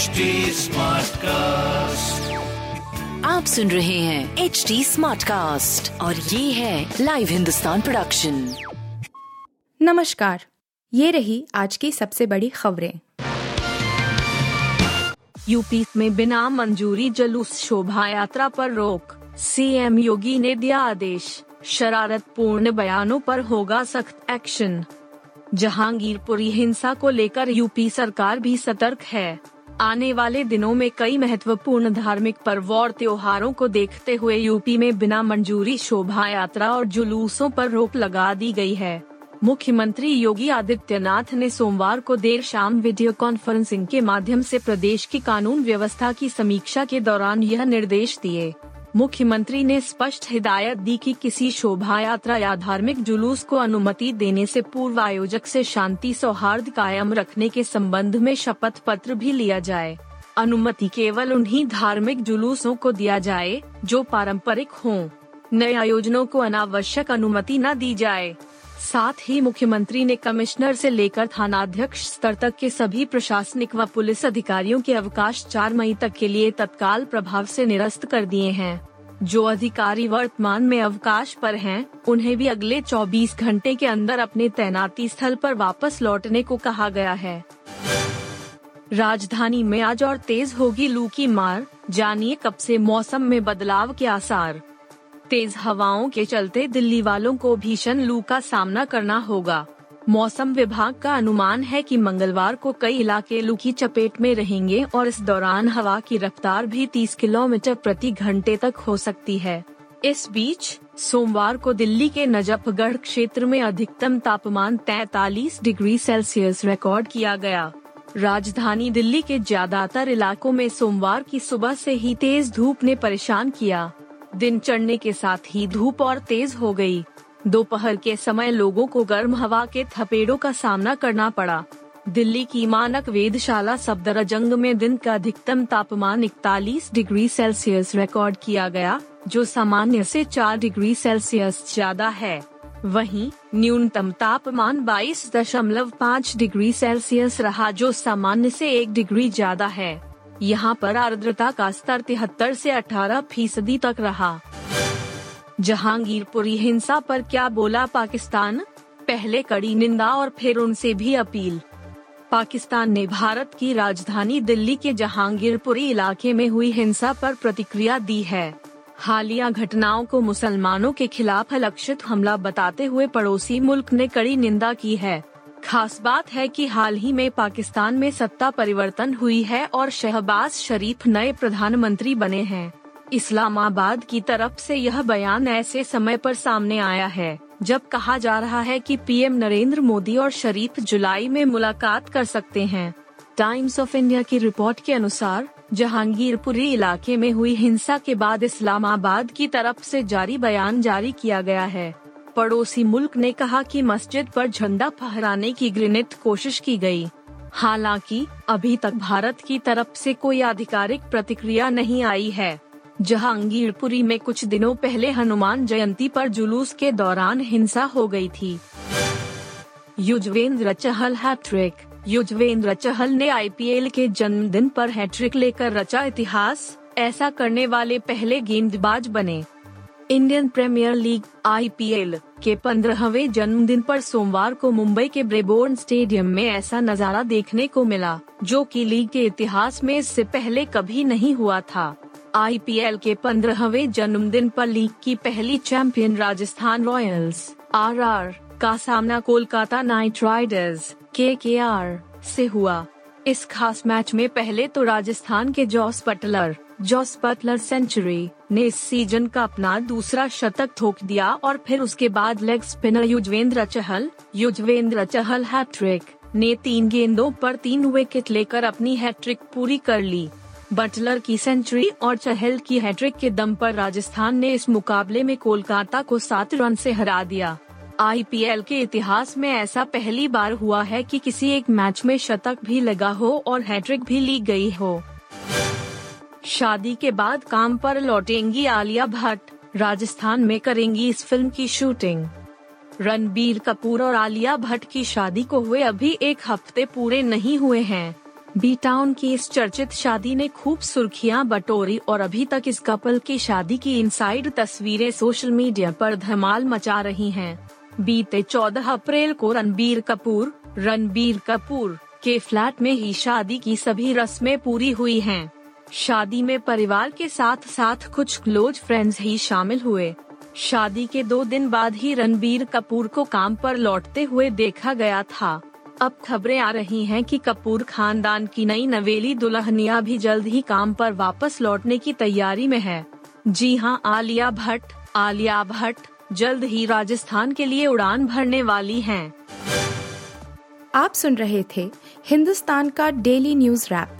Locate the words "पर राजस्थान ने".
273.54-274.52